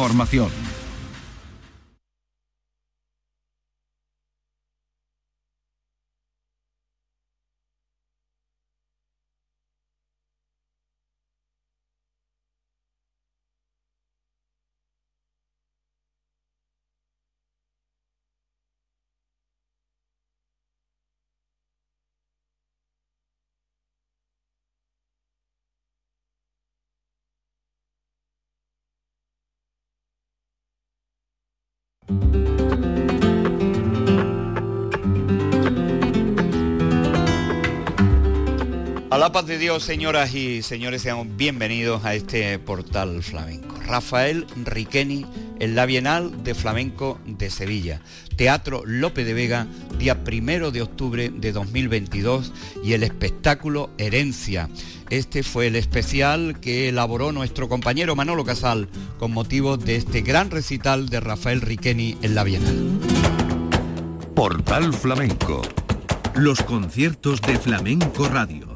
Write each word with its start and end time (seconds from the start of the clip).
información. 0.00 0.69
Thank 32.10 32.34
you. 32.34 32.49
A 39.10 39.18
la 39.18 39.32
paz 39.32 39.44
de 39.44 39.58
Dios, 39.58 39.82
señoras 39.82 40.32
y 40.36 40.62
señores, 40.62 41.02
sean 41.02 41.36
bienvenidos 41.36 42.04
a 42.04 42.14
este 42.14 42.56
portal 42.60 43.24
flamenco. 43.24 43.74
Rafael 43.84 44.46
Riqueni 44.64 45.26
en 45.58 45.74
la 45.74 45.84
Bienal 45.84 46.44
de 46.44 46.54
Flamenco 46.54 47.18
de 47.26 47.50
Sevilla. 47.50 48.00
Teatro 48.36 48.82
Lope 48.86 49.24
de 49.24 49.34
Vega, 49.34 49.66
día 49.98 50.22
primero 50.22 50.70
de 50.70 50.82
octubre 50.82 51.28
de 51.28 51.50
2022 51.50 52.52
y 52.84 52.92
el 52.92 53.02
espectáculo 53.02 53.90
Herencia. 53.98 54.68
Este 55.10 55.42
fue 55.42 55.66
el 55.66 55.74
especial 55.74 56.60
que 56.60 56.88
elaboró 56.88 57.32
nuestro 57.32 57.68
compañero 57.68 58.14
Manolo 58.14 58.44
Casal 58.44 58.88
con 59.18 59.32
motivo 59.32 59.76
de 59.76 59.96
este 59.96 60.20
gran 60.20 60.52
recital 60.52 61.08
de 61.08 61.18
Rafael 61.18 61.62
Riqueni 61.62 62.16
en 62.22 62.36
la 62.36 62.44
Bienal. 62.44 63.00
Portal 64.36 64.94
Flamenco. 64.94 65.62
Los 66.34 66.62
conciertos 66.62 67.40
de 67.40 67.58
Flamenco 67.58 68.28
Radio. 68.28 68.72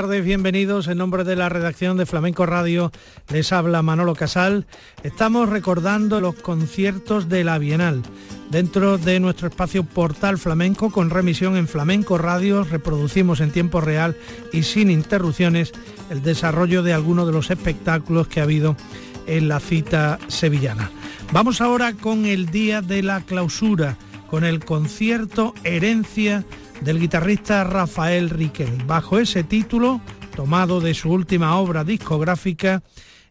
Tardes, 0.00 0.24
bienvenidos. 0.24 0.88
En 0.88 0.96
nombre 0.96 1.24
de 1.24 1.36
la 1.36 1.50
redacción 1.50 1.98
de 1.98 2.06
Flamenco 2.06 2.46
Radio 2.46 2.90
les 3.28 3.52
habla 3.52 3.82
Manolo 3.82 4.14
Casal. 4.14 4.66
Estamos 5.02 5.50
recordando 5.50 6.22
los 6.22 6.36
conciertos 6.36 7.28
de 7.28 7.44
la 7.44 7.58
Bienal 7.58 8.00
dentro 8.50 8.96
de 8.96 9.20
nuestro 9.20 9.48
espacio 9.48 9.84
Portal 9.84 10.38
Flamenco 10.38 10.90
con 10.90 11.10
remisión 11.10 11.54
en 11.58 11.68
Flamenco 11.68 12.16
Radio. 12.16 12.64
Reproducimos 12.64 13.40
en 13.40 13.50
tiempo 13.50 13.82
real 13.82 14.16
y 14.54 14.62
sin 14.62 14.90
interrupciones 14.90 15.70
el 16.08 16.22
desarrollo 16.22 16.82
de 16.82 16.94
algunos 16.94 17.26
de 17.26 17.34
los 17.34 17.50
espectáculos 17.50 18.26
que 18.26 18.40
ha 18.40 18.44
habido 18.44 18.76
en 19.26 19.48
la 19.48 19.60
cita 19.60 20.18
sevillana. 20.28 20.90
Vamos 21.30 21.60
ahora 21.60 21.92
con 21.92 22.24
el 22.24 22.46
día 22.46 22.80
de 22.80 23.02
la 23.02 23.20
clausura, 23.20 23.98
con 24.30 24.44
el 24.44 24.64
concierto 24.64 25.52
Herencia 25.62 26.46
del 26.80 26.98
guitarrista 26.98 27.64
Rafael 27.64 28.30
Riquelme. 28.30 28.84
Bajo 28.84 29.18
ese 29.18 29.44
título, 29.44 30.00
tomado 30.34 30.80
de 30.80 30.94
su 30.94 31.10
última 31.10 31.56
obra 31.56 31.84
discográfica, 31.84 32.82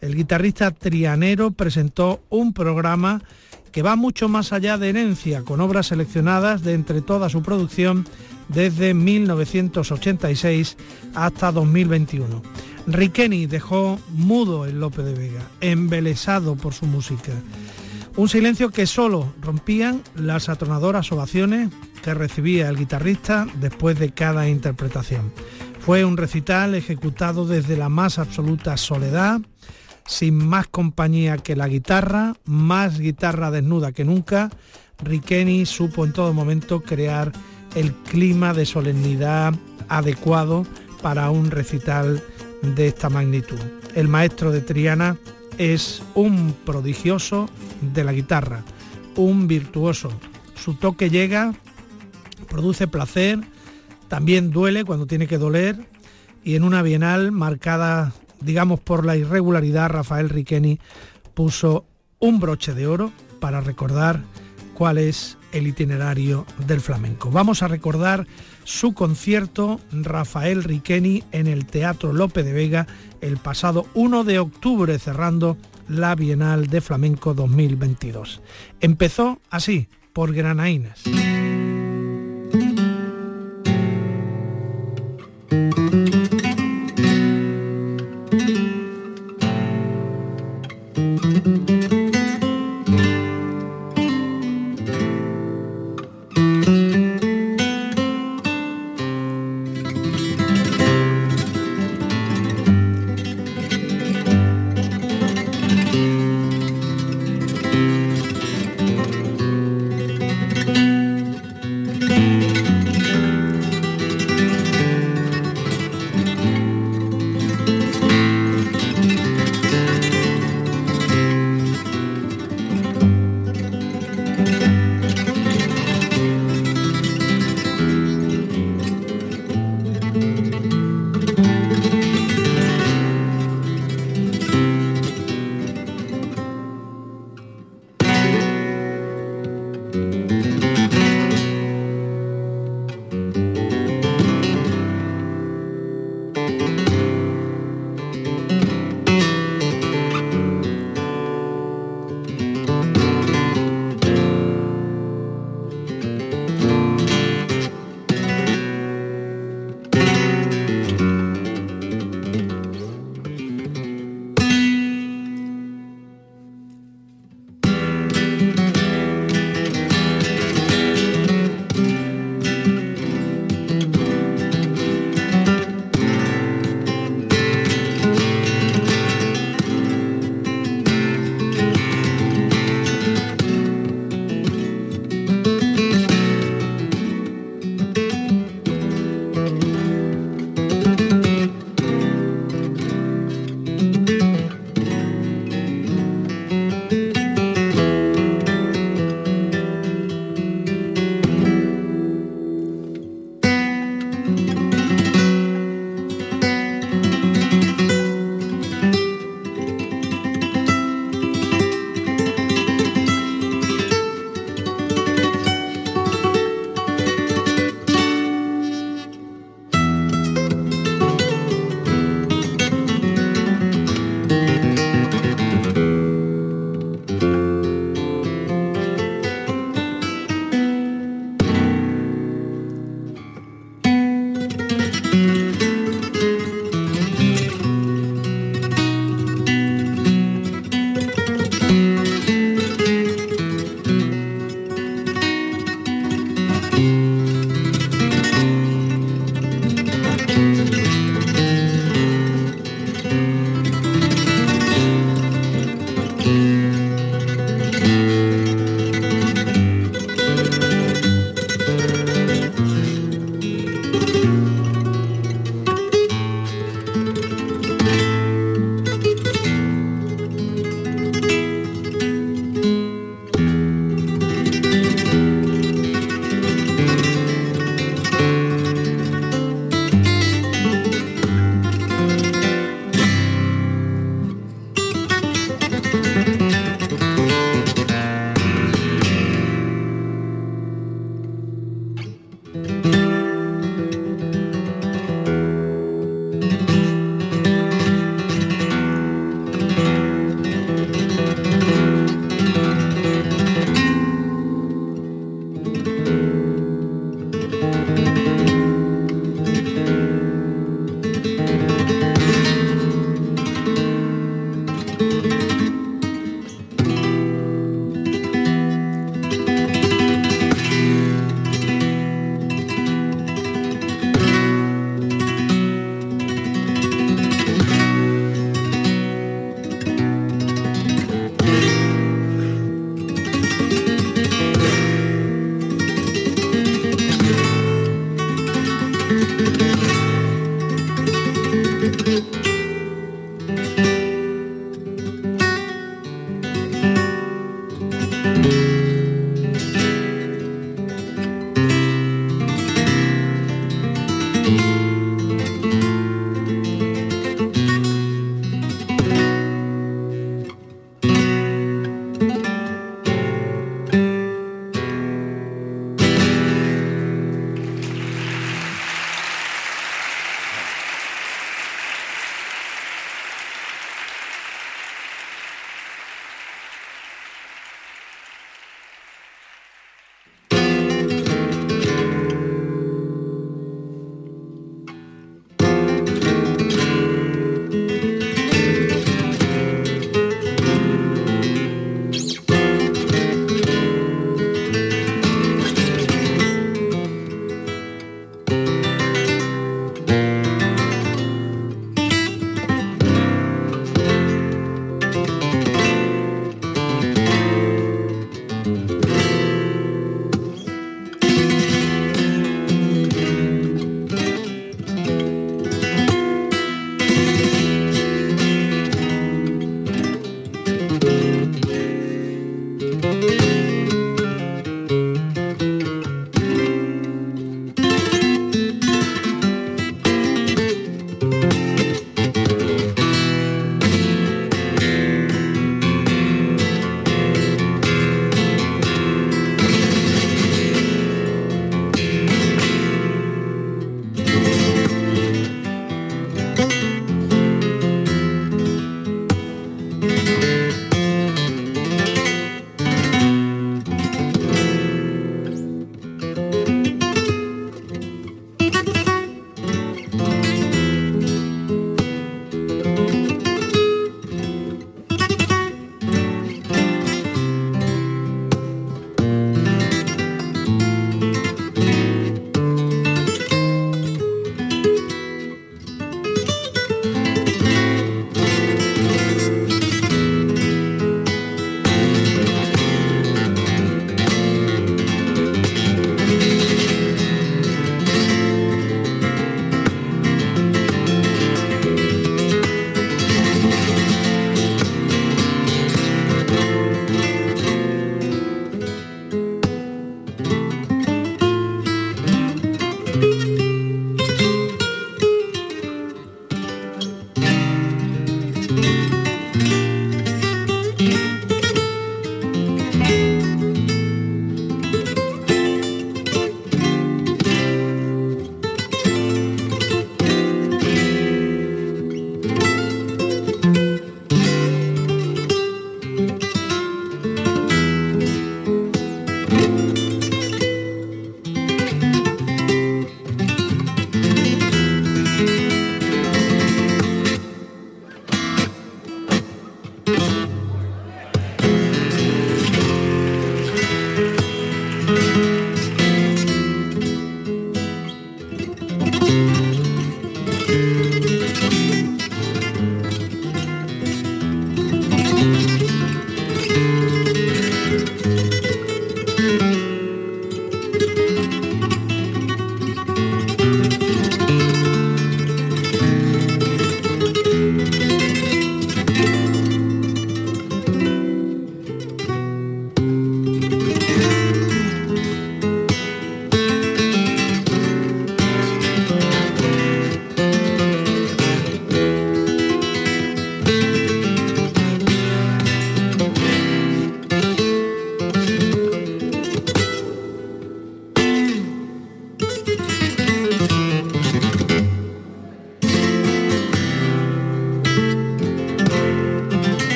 el 0.00 0.14
guitarrista 0.14 0.70
trianero 0.70 1.50
presentó 1.50 2.22
un 2.30 2.52
programa 2.52 3.22
que 3.72 3.82
va 3.82 3.96
mucho 3.96 4.28
más 4.28 4.52
allá 4.52 4.78
de 4.78 4.90
herencia, 4.90 5.42
con 5.42 5.60
obras 5.60 5.88
seleccionadas 5.88 6.62
de 6.62 6.74
entre 6.74 7.00
toda 7.02 7.28
su 7.28 7.42
producción 7.42 8.06
desde 8.48 8.94
1986 8.94 10.76
hasta 11.14 11.52
2021. 11.52 12.42
Riqueni 12.86 13.46
dejó 13.46 13.98
mudo 14.10 14.66
el 14.66 14.78
Lope 14.78 15.02
de 15.02 15.14
Vega, 15.14 15.42
embelesado 15.60 16.54
por 16.54 16.74
su 16.74 16.86
música. 16.86 17.32
Un 18.16 18.28
silencio 18.28 18.70
que 18.70 18.86
solo 18.86 19.32
rompían 19.40 20.02
las 20.14 20.48
atronadoras 20.48 21.10
ovaciones 21.10 21.70
que 22.04 22.12
recibía 22.12 22.68
el 22.68 22.76
guitarrista 22.76 23.46
después 23.60 23.98
de 23.98 24.10
cada 24.10 24.46
interpretación. 24.46 25.32
Fue 25.80 26.04
un 26.04 26.18
recital 26.18 26.74
ejecutado 26.74 27.46
desde 27.46 27.78
la 27.78 27.88
más 27.88 28.18
absoluta 28.18 28.76
soledad, 28.76 29.40
sin 30.06 30.36
más 30.36 30.66
compañía 30.66 31.38
que 31.38 31.56
la 31.56 31.66
guitarra, 31.66 32.34
más 32.44 32.98
guitarra 32.98 33.50
desnuda 33.50 33.92
que 33.92 34.04
nunca. 34.04 34.50
Riqueni 35.02 35.64
supo 35.64 36.04
en 36.04 36.12
todo 36.12 36.34
momento 36.34 36.82
crear 36.82 37.32
el 37.74 37.94
clima 37.94 38.52
de 38.52 38.66
solemnidad 38.66 39.54
adecuado 39.88 40.66
para 41.00 41.30
un 41.30 41.50
recital 41.50 42.22
de 42.60 42.88
esta 42.88 43.08
magnitud. 43.08 43.58
El 43.94 44.08
maestro 44.08 44.52
de 44.52 44.60
Triana 44.60 45.16
es 45.56 46.02
un 46.14 46.54
prodigioso 46.66 47.48
de 47.80 48.04
la 48.04 48.12
guitarra, 48.12 48.62
un 49.16 49.48
virtuoso. 49.48 50.10
Su 50.54 50.74
toque 50.74 51.08
llega, 51.08 51.54
produce 52.44 52.86
placer, 52.86 53.40
también 54.08 54.50
duele 54.50 54.84
cuando 54.84 55.06
tiene 55.06 55.26
que 55.26 55.38
doler 55.38 55.76
y 56.44 56.56
en 56.56 56.64
una 56.64 56.82
bienal 56.82 57.32
marcada, 57.32 58.12
digamos, 58.40 58.80
por 58.80 59.06
la 59.06 59.16
irregularidad, 59.16 59.88
Rafael 59.90 60.28
Riqueni 60.28 60.78
puso 61.32 61.86
un 62.18 62.38
broche 62.38 62.74
de 62.74 62.86
oro 62.86 63.12
para 63.40 63.60
recordar 63.60 64.20
cuál 64.74 64.98
es 64.98 65.38
el 65.52 65.66
itinerario 65.66 66.46
del 66.66 66.80
flamenco. 66.80 67.30
Vamos 67.30 67.62
a 67.62 67.68
recordar 67.68 68.26
su 68.64 68.92
concierto 68.92 69.80
Rafael 69.92 70.64
Riqueni 70.64 71.22
en 71.32 71.46
el 71.46 71.66
Teatro 71.66 72.12
Lope 72.12 72.42
de 72.42 72.52
Vega 72.52 72.86
el 73.20 73.36
pasado 73.36 73.86
1 73.94 74.24
de 74.24 74.38
octubre 74.38 74.98
cerrando 74.98 75.56
la 75.88 76.14
Bienal 76.14 76.66
de 76.66 76.80
Flamenco 76.80 77.34
2022. 77.34 78.42
Empezó 78.80 79.40
así, 79.50 79.88
por 80.12 80.32
Granainas. 80.34 81.04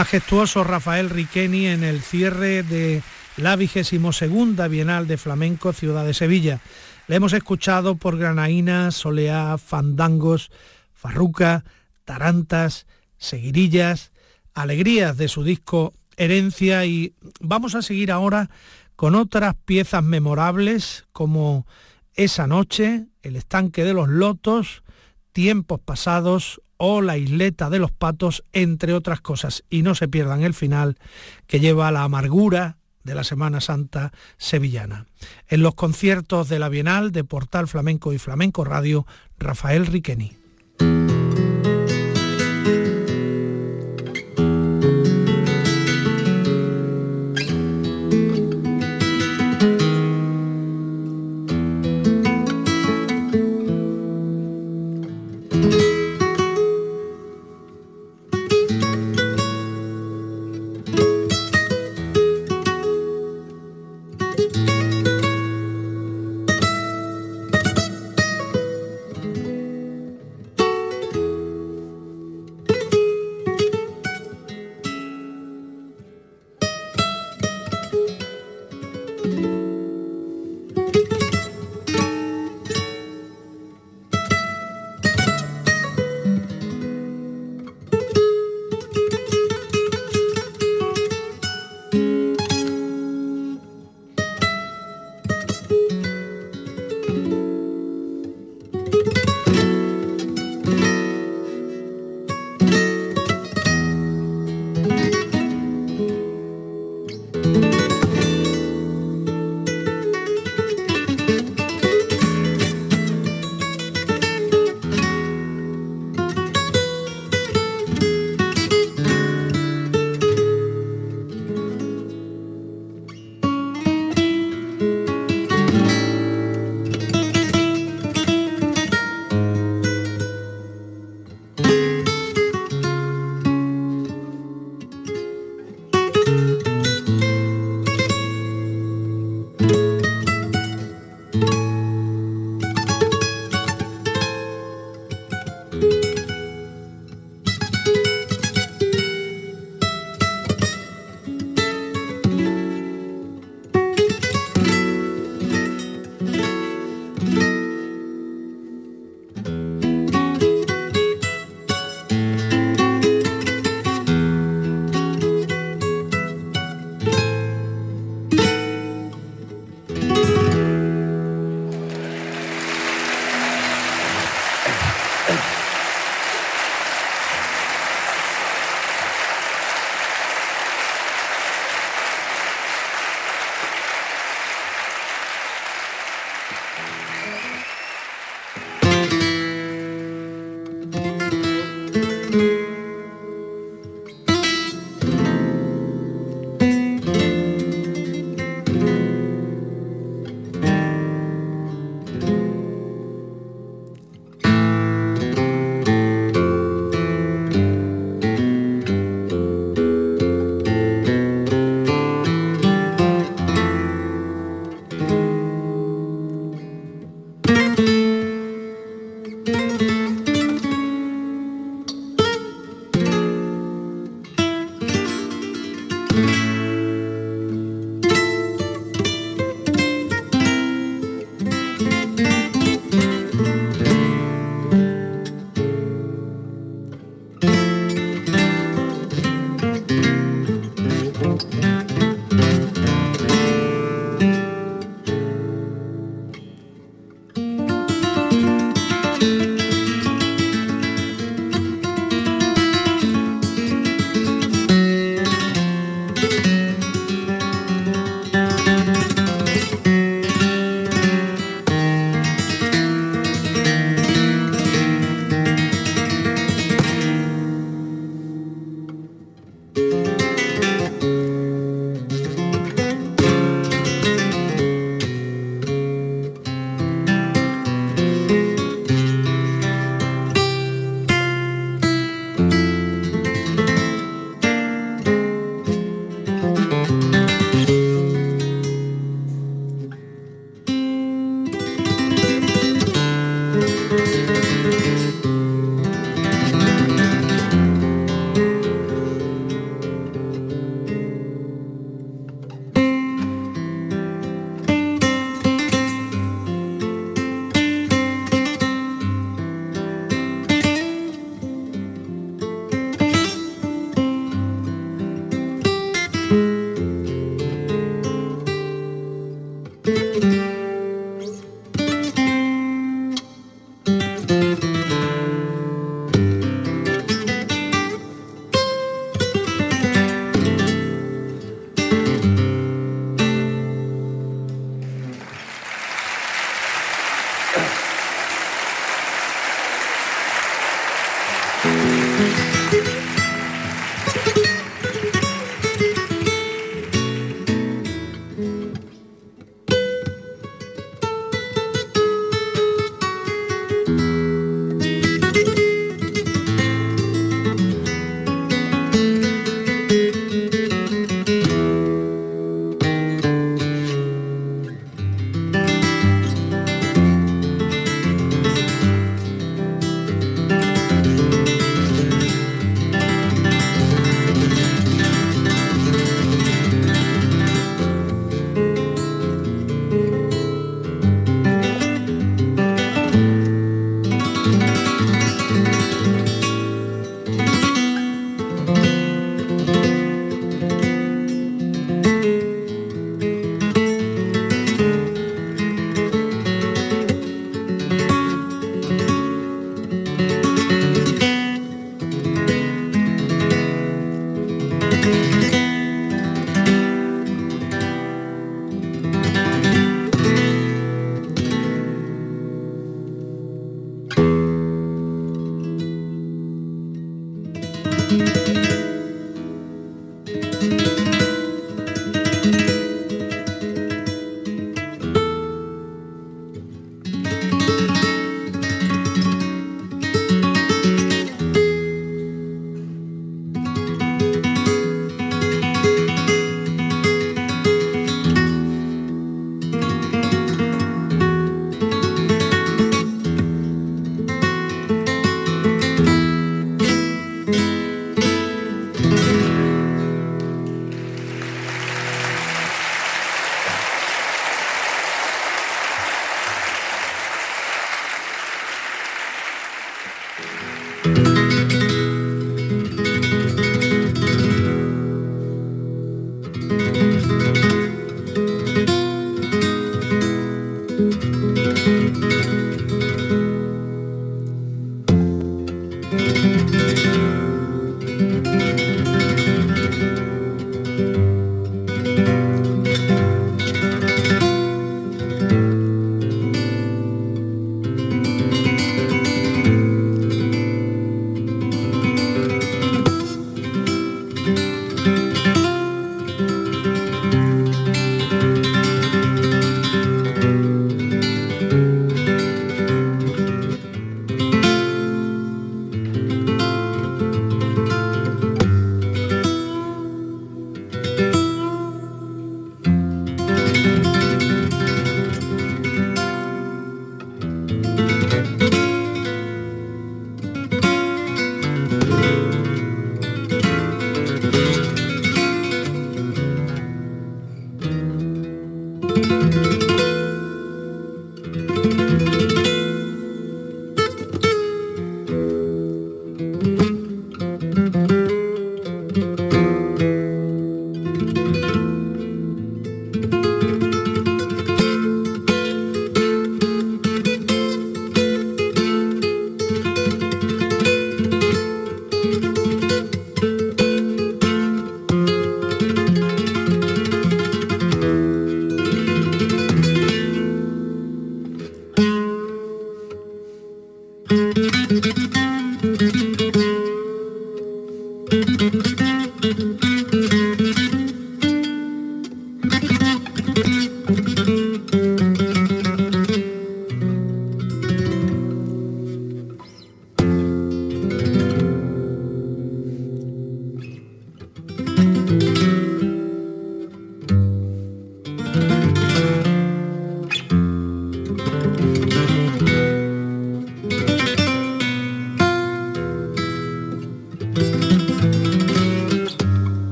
Majestuoso 0.00 0.64
Rafael 0.64 1.10
Riqueni 1.10 1.66
en 1.66 1.84
el 1.84 2.00
cierre 2.00 2.62
de 2.62 3.02
la 3.36 3.54
vigésimo 3.54 4.14
segunda 4.14 4.66
Bienal 4.66 5.06
de 5.06 5.18
Flamenco 5.18 5.74
Ciudad 5.74 6.06
de 6.06 6.14
Sevilla. 6.14 6.60
Le 7.06 7.16
hemos 7.16 7.34
escuchado 7.34 7.96
por 7.96 8.16
granaínas, 8.16 8.94
soleá, 8.94 9.58
fandangos, 9.58 10.50
farruca, 10.94 11.66
tarantas, 12.06 12.86
seguirillas, 13.18 14.10
alegrías 14.54 15.18
de 15.18 15.28
su 15.28 15.44
disco 15.44 15.92
Herencia 16.16 16.86
y 16.86 17.12
vamos 17.38 17.74
a 17.74 17.82
seguir 17.82 18.10
ahora 18.10 18.48
con 18.96 19.14
otras 19.14 19.54
piezas 19.66 20.02
memorables 20.02 21.04
como 21.12 21.66
Esa 22.14 22.46
noche, 22.46 23.04
El 23.20 23.36
estanque 23.36 23.84
de 23.84 23.92
los 23.92 24.08
lotos, 24.08 24.82
Tiempos 25.34 25.78
pasados 25.78 26.62
o 26.82 27.02
La 27.02 27.18
isleta 27.18 27.68
de 27.68 27.78
los 27.78 27.90
patos, 27.90 28.42
entre 28.54 28.94
otras 28.94 29.20
cosas. 29.20 29.64
Y 29.68 29.82
no 29.82 29.94
se 29.94 30.08
pierdan 30.08 30.42
el 30.42 30.54
final 30.54 30.96
que 31.46 31.60
lleva 31.60 31.92
la 31.92 32.04
amargura 32.04 32.78
de 33.04 33.14
la 33.14 33.22
Semana 33.22 33.60
Santa 33.60 34.12
sevillana. 34.38 35.04
En 35.48 35.62
los 35.62 35.74
conciertos 35.74 36.48
de 36.48 36.58
la 36.58 36.70
Bienal 36.70 37.12
de 37.12 37.22
Portal 37.22 37.68
Flamenco 37.68 38.14
y 38.14 38.18
Flamenco 38.18 38.64
Radio, 38.64 39.06
Rafael 39.38 39.84
Riqueni. 39.84 40.39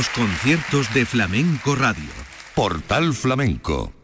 Los 0.00 0.08
conciertos 0.08 0.94
de 0.94 1.04
Flamenco 1.04 1.74
Radio. 1.74 2.08
Portal 2.54 3.12
Flamenco. 3.12 3.99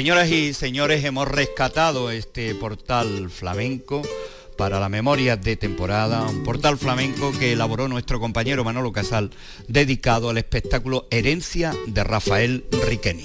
Señoras 0.00 0.30
y 0.30 0.54
señores, 0.54 1.04
hemos 1.04 1.28
rescatado 1.28 2.10
este 2.10 2.54
portal 2.54 3.28
flamenco 3.28 4.00
para 4.56 4.80
la 4.80 4.88
memoria 4.88 5.36
de 5.36 5.56
temporada, 5.56 6.22
un 6.22 6.42
portal 6.42 6.78
flamenco 6.78 7.32
que 7.38 7.52
elaboró 7.52 7.86
nuestro 7.86 8.18
compañero 8.18 8.64
Manolo 8.64 8.92
Casal, 8.92 9.30
dedicado 9.68 10.30
al 10.30 10.38
espectáculo 10.38 11.06
Herencia 11.10 11.74
de 11.86 12.02
Rafael 12.02 12.64
Riqueni. 12.88 13.24